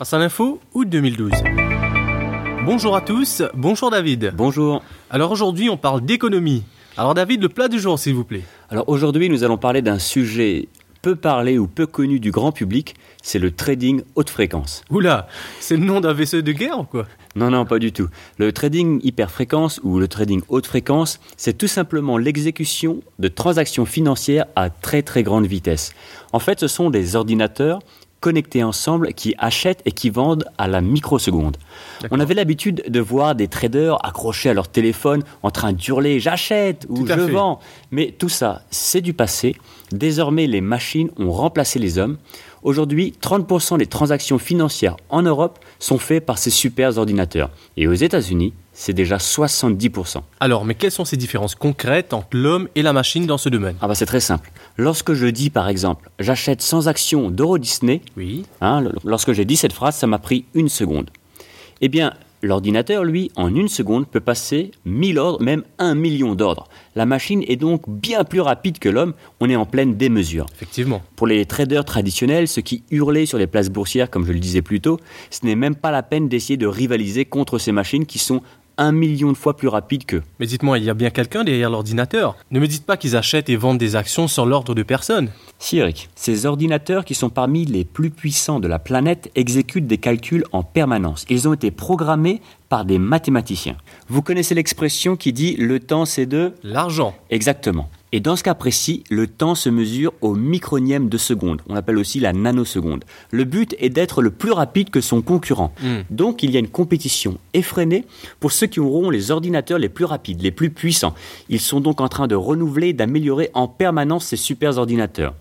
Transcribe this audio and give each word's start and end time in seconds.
Face 0.00 0.14
à 0.14 0.18
l'info, 0.18 0.58
août 0.72 0.88
2012. 0.88 1.30
Bonjour 2.64 2.96
à 2.96 3.02
tous, 3.02 3.42
bonjour 3.52 3.90
David. 3.90 4.32
Bonjour. 4.34 4.82
Alors 5.10 5.30
aujourd'hui, 5.30 5.68
on 5.68 5.76
parle 5.76 6.00
d'économie. 6.00 6.62
Alors 6.96 7.12
David, 7.12 7.42
le 7.42 7.50
plat 7.50 7.68
du 7.68 7.78
jour, 7.78 7.98
s'il 7.98 8.14
vous 8.14 8.24
plaît. 8.24 8.44
Alors 8.70 8.88
aujourd'hui, 8.88 9.28
nous 9.28 9.44
allons 9.44 9.58
parler 9.58 9.82
d'un 9.82 9.98
sujet 9.98 10.68
peu 11.02 11.16
parlé 11.16 11.58
ou 11.58 11.66
peu 11.66 11.86
connu 11.86 12.20
du 12.20 12.30
grand 12.30 12.52
public, 12.52 12.94
c'est 13.22 13.38
le 13.38 13.50
trading 13.50 14.02
haute 14.14 14.30
fréquence. 14.30 14.84
Oula, 14.90 15.28
c'est 15.58 15.76
le 15.76 15.84
nom 15.84 16.00
d'un 16.00 16.12
vaisseau 16.12 16.42
de 16.42 16.52
guerre 16.52 16.80
ou 16.80 16.84
quoi? 16.84 17.06
Non, 17.36 17.50
non, 17.50 17.64
pas 17.64 17.78
du 17.78 17.92
tout. 17.92 18.08
Le 18.38 18.52
trading 18.52 19.00
hyper 19.02 19.30
fréquence 19.30 19.80
ou 19.82 19.98
le 19.98 20.08
trading 20.08 20.42
haute 20.48 20.66
fréquence, 20.66 21.20
c'est 21.36 21.56
tout 21.56 21.68
simplement 21.68 22.18
l'exécution 22.18 23.00
de 23.18 23.28
transactions 23.28 23.86
financières 23.86 24.46
à 24.56 24.68
très 24.68 25.02
très 25.02 25.22
grande 25.22 25.46
vitesse. 25.46 25.92
En 26.32 26.38
fait, 26.38 26.60
ce 26.60 26.68
sont 26.68 26.90
des 26.90 27.16
ordinateurs 27.16 27.80
connectés 28.20 28.62
ensemble 28.62 29.14
qui 29.14 29.34
achètent 29.38 29.82
et 29.84 29.92
qui 29.92 30.10
vendent 30.10 30.44
à 30.58 30.68
la 30.68 30.80
microseconde. 30.80 31.56
On 32.10 32.20
avait 32.20 32.34
l'habitude 32.34 32.84
de 32.86 33.00
voir 33.00 33.34
des 33.34 33.48
traders 33.48 34.04
accrochés 34.04 34.50
à 34.50 34.54
leur 34.54 34.68
téléphone 34.68 35.22
en 35.42 35.50
train 35.50 35.72
d'hurler 35.72 36.20
j'achète 36.20 36.86
ou 36.88 37.06
je 37.06 37.12
vends. 37.14 37.60
Mais 37.90 38.14
tout 38.16 38.28
ça, 38.28 38.62
c'est 38.70 39.00
du 39.00 39.14
passé. 39.14 39.56
Désormais, 39.90 40.46
les 40.46 40.60
machines 40.60 41.10
ont 41.18 41.32
remplacé 41.32 41.78
les 41.78 41.98
hommes. 41.98 42.18
Aujourd'hui, 42.62 43.14
30% 43.22 43.78
des 43.78 43.86
transactions 43.86 44.38
financières 44.38 44.96
en 45.08 45.22
Europe 45.22 45.58
sont 45.78 45.98
faites 45.98 46.26
par 46.26 46.38
ces 46.38 46.50
super 46.50 46.98
ordinateurs. 46.98 47.50
Et 47.76 47.86
aux 47.88 47.94
États-Unis, 47.94 48.52
c'est 48.72 48.92
déjà 48.92 49.16
70%. 49.16 50.18
Alors, 50.40 50.64
mais 50.64 50.74
quelles 50.74 50.90
sont 50.90 51.04
ces 51.04 51.16
différences 51.16 51.54
concrètes 51.54 52.12
entre 52.12 52.28
l'homme 52.32 52.68
et 52.74 52.82
la 52.82 52.92
machine 52.92 53.26
dans 53.26 53.38
ce 53.38 53.48
domaine? 53.48 53.76
Ah 53.80 53.88
bah 53.88 53.94
c'est 53.94 54.06
très 54.06 54.20
simple. 54.20 54.52
Lorsque 54.76 55.14
je 55.14 55.26
dis 55.26 55.50
par 55.50 55.68
exemple, 55.68 56.10
j'achète 56.18 56.62
sans 56.62 56.88
action 56.88 57.30
d'Euro 57.30 57.58
Disney, 57.58 58.02
oui. 58.16 58.44
Hein, 58.60 58.84
lorsque 59.04 59.32
j'ai 59.32 59.44
dit 59.44 59.56
cette 59.56 59.72
phrase, 59.72 59.96
ça 59.96 60.06
m'a 60.06 60.18
pris 60.18 60.44
une 60.54 60.68
seconde. 60.68 61.10
Eh 61.80 61.88
bien, 61.88 62.12
L'ordinateur, 62.42 63.04
lui, 63.04 63.30
en 63.36 63.54
une 63.54 63.68
seconde, 63.68 64.06
peut 64.06 64.20
passer 64.20 64.70
1000 64.86 65.18
ordres, 65.18 65.42
même 65.42 65.62
un 65.78 65.94
million 65.94 66.34
d'ordres. 66.34 66.68
La 66.96 67.04
machine 67.04 67.44
est 67.46 67.56
donc 67.56 67.82
bien 67.86 68.24
plus 68.24 68.40
rapide 68.40 68.78
que 68.78 68.88
l'homme, 68.88 69.12
on 69.40 69.50
est 69.50 69.56
en 69.56 69.66
pleine 69.66 69.96
démesure. 69.96 70.46
Effectivement. 70.54 71.02
Pour 71.16 71.26
les 71.26 71.44
traders 71.44 71.84
traditionnels, 71.84 72.48
ceux 72.48 72.62
qui 72.62 72.82
hurlaient 72.90 73.26
sur 73.26 73.36
les 73.36 73.46
places 73.46 73.68
boursières, 73.68 74.08
comme 74.08 74.26
je 74.26 74.32
le 74.32 74.40
disais 74.40 74.62
plus 74.62 74.80
tôt, 74.80 74.98
ce 75.30 75.44
n'est 75.44 75.54
même 75.54 75.74
pas 75.74 75.90
la 75.90 76.02
peine 76.02 76.28
d'essayer 76.28 76.56
de 76.56 76.66
rivaliser 76.66 77.26
contre 77.26 77.58
ces 77.58 77.72
machines 77.72 78.06
qui 78.06 78.18
sont 78.18 78.40
un 78.76 78.92
million 78.92 79.32
de 79.32 79.36
fois 79.36 79.56
plus 79.56 79.68
rapide 79.68 80.04
qu'eux. 80.06 80.22
Mais 80.38 80.46
dites-moi, 80.46 80.78
il 80.78 80.84
y 80.84 80.90
a 80.90 80.94
bien 80.94 81.10
quelqu'un 81.10 81.44
derrière 81.44 81.70
l'ordinateur. 81.70 82.36
Ne 82.50 82.60
me 82.60 82.66
dites 82.66 82.86
pas 82.86 82.96
qu'ils 82.96 83.16
achètent 83.16 83.48
et 83.48 83.56
vendent 83.56 83.78
des 83.78 83.96
actions 83.96 84.28
sans 84.28 84.44
l'ordre 84.44 84.74
de 84.74 84.82
personne. 84.82 85.30
Si, 85.58 85.78
Eric. 85.78 86.08
Ces 86.14 86.46
ordinateurs 86.46 87.04
qui 87.04 87.14
sont 87.14 87.30
parmi 87.30 87.64
les 87.64 87.84
plus 87.84 88.10
puissants 88.10 88.60
de 88.60 88.68
la 88.68 88.78
planète 88.78 89.30
exécutent 89.34 89.86
des 89.86 89.98
calculs 89.98 90.44
en 90.52 90.62
permanence. 90.62 91.26
Ils 91.28 91.48
ont 91.48 91.52
été 91.52 91.70
programmés 91.70 92.40
par 92.68 92.84
des 92.84 92.98
mathématiciens. 92.98 93.76
Vous 94.08 94.22
connaissez 94.22 94.54
l'expression 94.54 95.16
qui 95.16 95.32
dit 95.32 95.56
le 95.56 95.80
temps 95.80 96.04
c'est 96.04 96.26
de 96.26 96.52
l'argent. 96.62 97.14
Exactement. 97.30 97.88
Et 98.12 98.20
dans 98.20 98.34
ce 98.34 98.42
cas 98.42 98.54
précis, 98.54 99.04
le 99.08 99.28
temps 99.28 99.54
se 99.54 99.68
mesure 99.68 100.12
au 100.20 100.34
micronième 100.34 101.08
de 101.08 101.16
seconde. 101.16 101.62
On 101.68 101.74
l'appelle 101.74 101.98
aussi 101.98 102.18
la 102.18 102.32
nanoseconde. 102.32 103.04
Le 103.30 103.44
but 103.44 103.76
est 103.78 103.88
d'être 103.88 104.20
le 104.20 104.30
plus 104.30 104.50
rapide 104.50 104.90
que 104.90 105.00
son 105.00 105.22
concurrent. 105.22 105.72
Hmm. 105.80 106.00
Donc 106.10 106.42
il 106.42 106.50
y 106.50 106.56
a 106.56 106.60
une 106.60 106.68
compétition 106.68 107.38
effrénée 107.54 108.04
pour 108.40 108.50
ceux 108.50 108.66
qui 108.66 108.80
auront 108.80 109.10
les 109.10 109.30
ordinateurs 109.30 109.78
les 109.78 109.88
plus 109.88 110.04
rapides, 110.04 110.42
les 110.42 110.50
plus 110.50 110.70
puissants. 110.70 111.14
Ils 111.48 111.60
sont 111.60 111.80
donc 111.80 112.00
en 112.00 112.08
train 112.08 112.26
de 112.26 112.34
renouveler, 112.34 112.92
d'améliorer 112.92 113.50
en 113.54 113.68
permanence 113.68 114.26
ces 114.26 114.36
super 114.36 114.78
ordinateurs. 114.78 115.34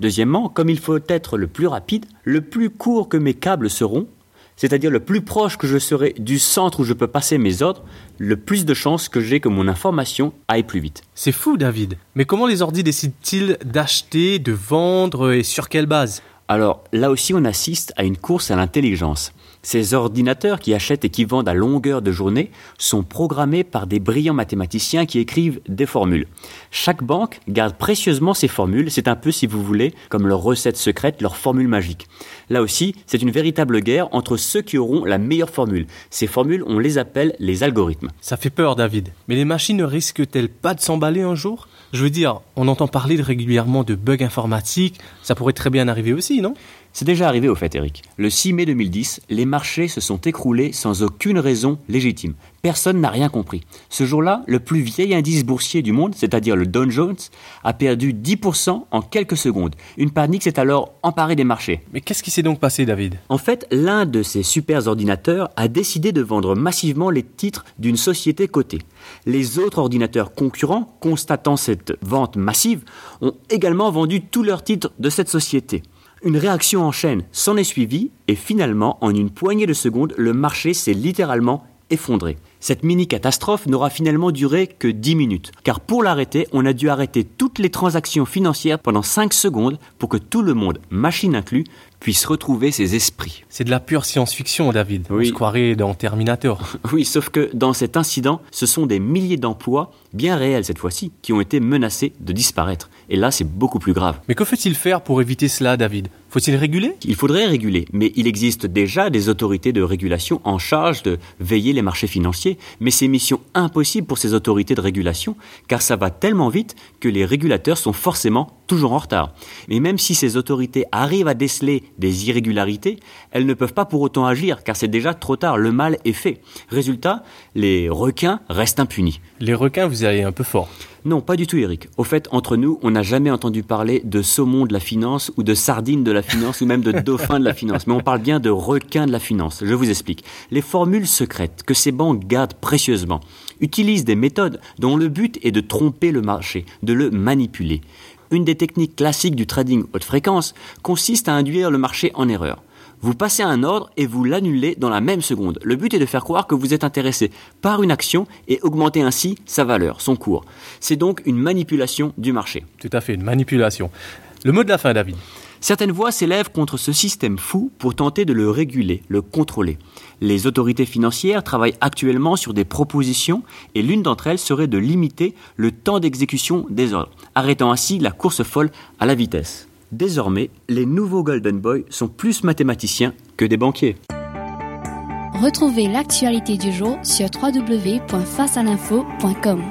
Deuxièmement, 0.00 0.48
comme 0.48 0.68
il 0.68 0.78
faut 0.78 0.98
être 1.08 1.38
le 1.38 1.46
plus 1.46 1.68
rapide, 1.68 2.06
le 2.24 2.40
plus 2.40 2.70
court 2.70 3.08
que 3.08 3.16
mes 3.16 3.34
câbles 3.34 3.70
seront, 3.70 4.08
c'est-à-dire 4.56 4.90
le 4.90 5.00
plus 5.00 5.20
proche 5.20 5.56
que 5.56 5.66
je 5.66 5.78
serai 5.78 6.14
du 6.18 6.38
centre 6.38 6.80
où 6.80 6.84
je 6.84 6.92
peux 6.92 7.06
passer 7.06 7.38
mes 7.38 7.62
ordres, 7.62 7.84
le 8.18 8.36
plus 8.36 8.64
de 8.64 8.74
chances 8.74 9.08
que 9.08 9.20
j'ai 9.20 9.40
que 9.40 9.48
mon 9.48 9.68
information 9.68 10.32
aille 10.48 10.62
plus 10.64 10.80
vite. 10.80 11.02
C'est 11.14 11.32
fou, 11.32 11.56
David. 11.56 11.98
Mais 12.14 12.24
comment 12.24 12.46
les 12.46 12.62
ordis 12.62 12.82
décident-ils 12.82 13.58
d'acheter, 13.64 14.38
de 14.38 14.52
vendre 14.52 15.32
et 15.32 15.42
sur 15.42 15.68
quelle 15.68 15.86
base? 15.86 16.22
Alors 16.48 16.84
là 16.92 17.10
aussi, 17.10 17.34
on 17.34 17.44
assiste 17.44 17.92
à 17.96 18.04
une 18.04 18.16
course 18.16 18.50
à 18.50 18.56
l'intelligence. 18.56 19.32
Ces 19.66 19.94
ordinateurs 19.94 20.60
qui 20.60 20.74
achètent 20.74 21.04
et 21.04 21.10
qui 21.10 21.24
vendent 21.24 21.48
à 21.48 21.52
longueur 21.52 22.00
de 22.00 22.12
journée 22.12 22.52
sont 22.78 23.02
programmés 23.02 23.64
par 23.64 23.88
des 23.88 23.98
brillants 23.98 24.32
mathématiciens 24.32 25.06
qui 25.06 25.18
écrivent 25.18 25.60
des 25.68 25.86
formules. 25.86 26.28
Chaque 26.70 27.02
banque 27.02 27.40
garde 27.48 27.74
précieusement 27.74 28.32
ces 28.32 28.46
formules, 28.46 28.92
c'est 28.92 29.08
un 29.08 29.16
peu 29.16 29.32
si 29.32 29.48
vous 29.48 29.64
voulez 29.64 29.92
comme 30.08 30.28
leur 30.28 30.40
recette 30.40 30.76
secrète, 30.76 31.20
leur 31.20 31.36
formule 31.36 31.66
magique. 31.66 32.06
Là 32.48 32.62
aussi, 32.62 32.94
c'est 33.06 33.20
une 33.20 33.32
véritable 33.32 33.80
guerre 33.80 34.06
entre 34.12 34.36
ceux 34.36 34.62
qui 34.62 34.78
auront 34.78 35.04
la 35.04 35.18
meilleure 35.18 35.50
formule. 35.50 35.88
Ces 36.10 36.28
formules, 36.28 36.62
on 36.68 36.78
les 36.78 36.96
appelle 36.96 37.34
les 37.40 37.64
algorithmes. 37.64 38.12
Ça 38.20 38.36
fait 38.36 38.50
peur 38.50 38.76
David, 38.76 39.08
mais 39.26 39.34
les 39.34 39.44
machines 39.44 39.78
ne 39.78 39.82
risquent-elles 39.82 40.48
pas 40.48 40.74
de 40.74 40.80
s'emballer 40.80 41.22
un 41.22 41.34
jour? 41.34 41.66
Je 41.92 42.04
veux 42.04 42.10
dire, 42.10 42.40
on 42.54 42.68
entend 42.68 42.86
parler 42.86 43.20
régulièrement 43.20 43.82
de 43.82 43.96
bugs 43.96 44.22
informatiques, 44.22 45.00
ça 45.24 45.34
pourrait 45.34 45.54
très 45.54 45.70
bien 45.70 45.88
arriver 45.88 46.12
aussi, 46.12 46.40
non? 46.40 46.54
C'est 46.96 47.04
déjà 47.04 47.28
arrivé 47.28 47.50
au 47.50 47.54
fait, 47.54 47.74
Eric. 47.74 48.04
Le 48.16 48.30
6 48.30 48.54
mai 48.54 48.64
2010, 48.64 49.20
les 49.28 49.44
marchés 49.44 49.86
se 49.86 50.00
sont 50.00 50.16
écroulés 50.16 50.72
sans 50.72 51.02
aucune 51.02 51.38
raison 51.38 51.76
légitime. 51.90 52.32
Personne 52.62 53.02
n'a 53.02 53.10
rien 53.10 53.28
compris. 53.28 53.64
Ce 53.90 54.06
jour-là, 54.06 54.42
le 54.46 54.60
plus 54.60 54.80
vieil 54.80 55.14
indice 55.14 55.44
boursier 55.44 55.82
du 55.82 55.92
monde, 55.92 56.14
c'est-à-dire 56.14 56.56
le 56.56 56.64
Dow 56.64 56.88
Jones, 56.88 57.18
a 57.64 57.74
perdu 57.74 58.14
10% 58.14 58.84
en 58.90 59.02
quelques 59.02 59.36
secondes. 59.36 59.76
Une 59.98 60.10
panique 60.10 60.44
s'est 60.44 60.58
alors 60.58 60.94
emparée 61.02 61.36
des 61.36 61.44
marchés. 61.44 61.82
Mais 61.92 62.00
qu'est-ce 62.00 62.22
qui 62.22 62.30
s'est 62.30 62.42
donc 62.42 62.60
passé, 62.60 62.86
David? 62.86 63.16
En 63.28 63.36
fait, 63.36 63.66
l'un 63.70 64.06
de 64.06 64.22
ces 64.22 64.42
super 64.42 64.86
ordinateurs 64.86 65.50
a 65.56 65.68
décidé 65.68 66.12
de 66.12 66.22
vendre 66.22 66.56
massivement 66.56 67.10
les 67.10 67.24
titres 67.24 67.66
d'une 67.78 67.98
société 67.98 68.48
cotée. 68.48 68.80
Les 69.26 69.58
autres 69.58 69.80
ordinateurs 69.80 70.32
concurrents, 70.32 70.96
constatant 71.00 71.58
cette 71.58 71.92
vente 72.00 72.36
massive, 72.36 72.84
ont 73.20 73.34
également 73.50 73.90
vendu 73.90 74.22
tous 74.22 74.42
leurs 74.42 74.64
titres 74.64 74.92
de 74.98 75.10
cette 75.10 75.28
société. 75.28 75.82
Une 76.26 76.38
réaction 76.38 76.82
en 76.82 76.90
chaîne 76.90 77.22
s'en 77.30 77.56
est 77.56 77.62
suivie 77.62 78.10
et 78.26 78.34
finalement, 78.34 78.98
en 79.00 79.14
une 79.14 79.30
poignée 79.30 79.66
de 79.66 79.72
secondes, 79.72 80.12
le 80.16 80.32
marché 80.32 80.74
s'est 80.74 80.92
littéralement 80.92 81.62
effondré. 81.88 82.36
Cette 82.58 82.82
mini-catastrophe 82.82 83.68
n'aura 83.68 83.90
finalement 83.90 84.32
duré 84.32 84.66
que 84.66 84.88
10 84.88 85.14
minutes, 85.14 85.52
car 85.62 85.78
pour 85.78 86.02
l'arrêter, 86.02 86.48
on 86.50 86.66
a 86.66 86.72
dû 86.72 86.88
arrêter 86.88 87.22
toutes 87.22 87.60
les 87.60 87.70
transactions 87.70 88.26
financières 88.26 88.80
pendant 88.80 89.02
5 89.02 89.32
secondes 89.32 89.78
pour 89.98 90.08
que 90.08 90.16
tout 90.16 90.42
le 90.42 90.54
monde, 90.54 90.80
machine 90.90 91.36
inclus, 91.36 91.62
puisse 92.00 92.24
retrouver 92.24 92.70
ses 92.70 92.94
esprits. 92.94 93.44
C'est 93.48 93.64
de 93.64 93.70
la 93.70 93.80
pure 93.80 94.04
science-fiction, 94.04 94.72
David. 94.72 95.06
Oui. 95.10 95.24
On 95.24 95.28
se 95.28 95.32
croirait 95.32 95.76
dans 95.76 95.94
Terminator. 95.94 96.76
Oui, 96.92 97.04
sauf 97.04 97.30
que 97.30 97.50
dans 97.52 97.72
cet 97.72 97.96
incident, 97.96 98.40
ce 98.50 98.64
sont 98.64 98.86
des 98.86 99.00
milliers 99.00 99.36
d'emplois, 99.36 99.90
bien 100.14 100.36
réels 100.36 100.64
cette 100.64 100.78
fois-ci, 100.78 101.12
qui 101.20 101.32
ont 101.32 101.40
été 101.40 101.60
menacés 101.60 102.12
de 102.20 102.32
disparaître. 102.32 102.88
Et 103.08 103.16
là, 103.16 103.30
c'est 103.30 103.44
beaucoup 103.44 103.78
plus 103.78 103.92
grave. 103.92 104.18
Mais 104.28 104.34
que 104.34 104.44
faut-il 104.44 104.74
faire 104.74 105.02
pour 105.02 105.20
éviter 105.20 105.48
cela, 105.48 105.76
David? 105.76 106.08
Faut-il 106.28 106.56
réguler? 106.56 106.94
Il 107.04 107.14
faudrait 107.14 107.46
réguler, 107.46 107.86
mais 107.92 108.12
il 108.16 108.26
existe 108.26 108.66
déjà 108.66 109.10
des 109.10 109.28
autorités 109.28 109.72
de 109.72 109.82
régulation 109.82 110.40
en 110.44 110.58
charge 110.58 111.02
de 111.02 111.18
veiller 111.40 111.72
les 111.72 111.82
marchés 111.82 112.06
financiers, 112.06 112.58
mais 112.80 112.90
c'est 112.90 113.08
mission 113.08 113.40
impossible 113.54 114.06
pour 114.06 114.18
ces 114.18 114.34
autorités 114.34 114.74
de 114.74 114.80
régulation, 114.80 115.36
car 115.68 115.82
ça 115.82 115.96
va 115.96 116.10
tellement 116.10 116.48
vite 116.48 116.74
que 117.00 117.08
les 117.08 117.24
régulateurs 117.24 117.78
sont 117.78 117.92
forcément 117.92 118.52
toujours 118.66 118.92
en 118.92 118.98
retard. 118.98 119.32
Mais 119.68 119.80
même 119.80 119.98
si 119.98 120.14
ces 120.14 120.36
autorités 120.36 120.84
arrivent 120.92 121.28
à 121.28 121.34
déceler 121.34 121.84
des 121.98 122.28
irrégularités, 122.28 122.98
elles 123.30 123.46
ne 123.46 123.54
peuvent 123.54 123.74
pas 123.74 123.84
pour 123.84 124.00
autant 124.00 124.26
agir, 124.26 124.64
car 124.64 124.76
c'est 124.76 124.88
déjà 124.88 125.14
trop 125.14 125.36
tard, 125.36 125.58
le 125.58 125.72
mal 125.72 125.98
est 126.04 126.12
fait. 126.12 126.40
Résultat, 126.68 127.22
les 127.54 127.88
requins 127.88 128.40
restent 128.48 128.80
impunis. 128.80 129.20
Les 129.40 129.54
requins, 129.54 129.86
vous 129.86 130.04
allez 130.04 130.22
un 130.22 130.32
peu 130.32 130.44
fort. 130.44 130.68
Non, 131.06 131.20
pas 131.20 131.36
du 131.36 131.46
tout, 131.46 131.56
Eric. 131.56 131.88
Au 131.98 132.02
fait, 132.02 132.26
entre 132.32 132.56
nous, 132.56 132.80
on 132.82 132.90
n'a 132.90 133.04
jamais 133.04 133.30
entendu 133.30 133.62
parler 133.62 134.02
de 134.04 134.22
saumon 134.22 134.66
de 134.66 134.72
la 134.72 134.80
finance 134.80 135.30
ou 135.36 135.44
de 135.44 135.54
sardine 135.54 136.02
de 136.02 136.10
la 136.10 136.20
finance 136.20 136.62
ou 136.62 136.66
même 136.66 136.80
de 136.80 136.90
dauphin 136.90 137.38
de 137.38 137.44
la 137.44 137.54
finance. 137.54 137.86
Mais 137.86 137.94
on 137.94 138.00
parle 138.00 138.22
bien 138.22 138.40
de 138.40 138.50
requin 138.50 139.06
de 139.06 139.12
la 139.12 139.20
finance. 139.20 139.62
Je 139.64 139.72
vous 139.72 139.88
explique. 139.88 140.24
Les 140.50 140.62
formules 140.62 141.06
secrètes 141.06 141.62
que 141.64 141.74
ces 141.74 141.92
banques 141.92 142.26
gardent 142.26 142.54
précieusement 142.54 143.20
utilisent 143.60 144.04
des 144.04 144.16
méthodes 144.16 144.60
dont 144.80 144.96
le 144.96 145.06
but 145.06 145.38
est 145.44 145.52
de 145.52 145.60
tromper 145.60 146.10
le 146.10 146.22
marché, 146.22 146.66
de 146.82 146.92
le 146.92 147.12
manipuler. 147.12 147.82
Une 148.32 148.44
des 148.44 148.56
techniques 148.56 148.96
classiques 148.96 149.36
du 149.36 149.46
trading 149.46 149.84
haute 149.92 150.02
fréquence 150.02 150.54
consiste 150.82 151.28
à 151.28 151.34
induire 151.34 151.70
le 151.70 151.78
marché 151.78 152.10
en 152.14 152.28
erreur. 152.28 152.64
Vous 153.02 153.14
passez 153.14 153.42
un 153.42 153.62
ordre 153.62 153.90
et 153.96 154.06
vous 154.06 154.24
l'annulez 154.24 154.74
dans 154.76 154.88
la 154.88 155.00
même 155.00 155.22
seconde. 155.22 155.58
Le 155.62 155.76
but 155.76 155.92
est 155.94 155.98
de 155.98 156.06
faire 156.06 156.24
croire 156.24 156.46
que 156.46 156.54
vous 156.54 156.72
êtes 156.72 156.84
intéressé 156.84 157.30
par 157.60 157.82
une 157.82 157.90
action 157.90 158.26
et 158.48 158.58
augmenter 158.62 159.02
ainsi 159.02 159.36
sa 159.44 159.64
valeur, 159.64 160.00
son 160.00 160.16
cours. 160.16 160.44
C'est 160.80 160.96
donc 160.96 161.22
une 161.26 161.36
manipulation 161.36 162.12
du 162.16 162.32
marché. 162.32 162.64
Tout 162.80 162.90
à 162.92 163.00
fait, 163.00 163.14
une 163.14 163.22
manipulation. 163.22 163.90
Le 164.44 164.52
mot 164.52 164.64
de 164.64 164.68
la 164.68 164.78
fin, 164.78 164.92
David. 164.92 165.16
Certaines 165.60 165.92
voix 165.92 166.12
s'élèvent 166.12 166.50
contre 166.50 166.76
ce 166.76 166.92
système 166.92 167.38
fou 167.38 167.70
pour 167.78 167.94
tenter 167.94 168.24
de 168.24 168.32
le 168.32 168.50
réguler, 168.50 169.02
le 169.08 169.22
contrôler. 169.22 169.78
Les 170.20 170.46
autorités 170.46 170.86
financières 170.86 171.42
travaillent 171.42 171.76
actuellement 171.80 172.36
sur 172.36 172.54
des 172.54 172.64
propositions 172.64 173.42
et 173.74 173.82
l'une 173.82 174.02
d'entre 174.02 174.26
elles 174.26 174.38
serait 174.38 174.68
de 174.68 174.78
limiter 174.78 175.34
le 175.56 175.72
temps 175.72 175.98
d'exécution 175.98 176.66
des 176.70 176.92
ordres, 176.92 177.12
arrêtant 177.34 177.72
ainsi 177.72 177.98
la 177.98 178.10
course 178.10 178.42
folle 178.42 178.70
à 179.00 179.06
la 179.06 179.14
vitesse. 179.14 179.65
Désormais, 179.92 180.50
les 180.68 180.86
nouveaux 180.86 181.22
Golden 181.22 181.60
Boy 181.60 181.84
sont 181.90 182.08
plus 182.08 182.42
mathématiciens 182.44 183.12
que 183.36 183.44
des 183.44 183.56
banquiers. 183.56 183.96
Retrouvez 185.42 185.88
l'actualité 185.88 186.56
du 186.56 186.72
jour 186.72 186.96
sur 187.02 187.28
www.facealinfo.com. 187.42 189.62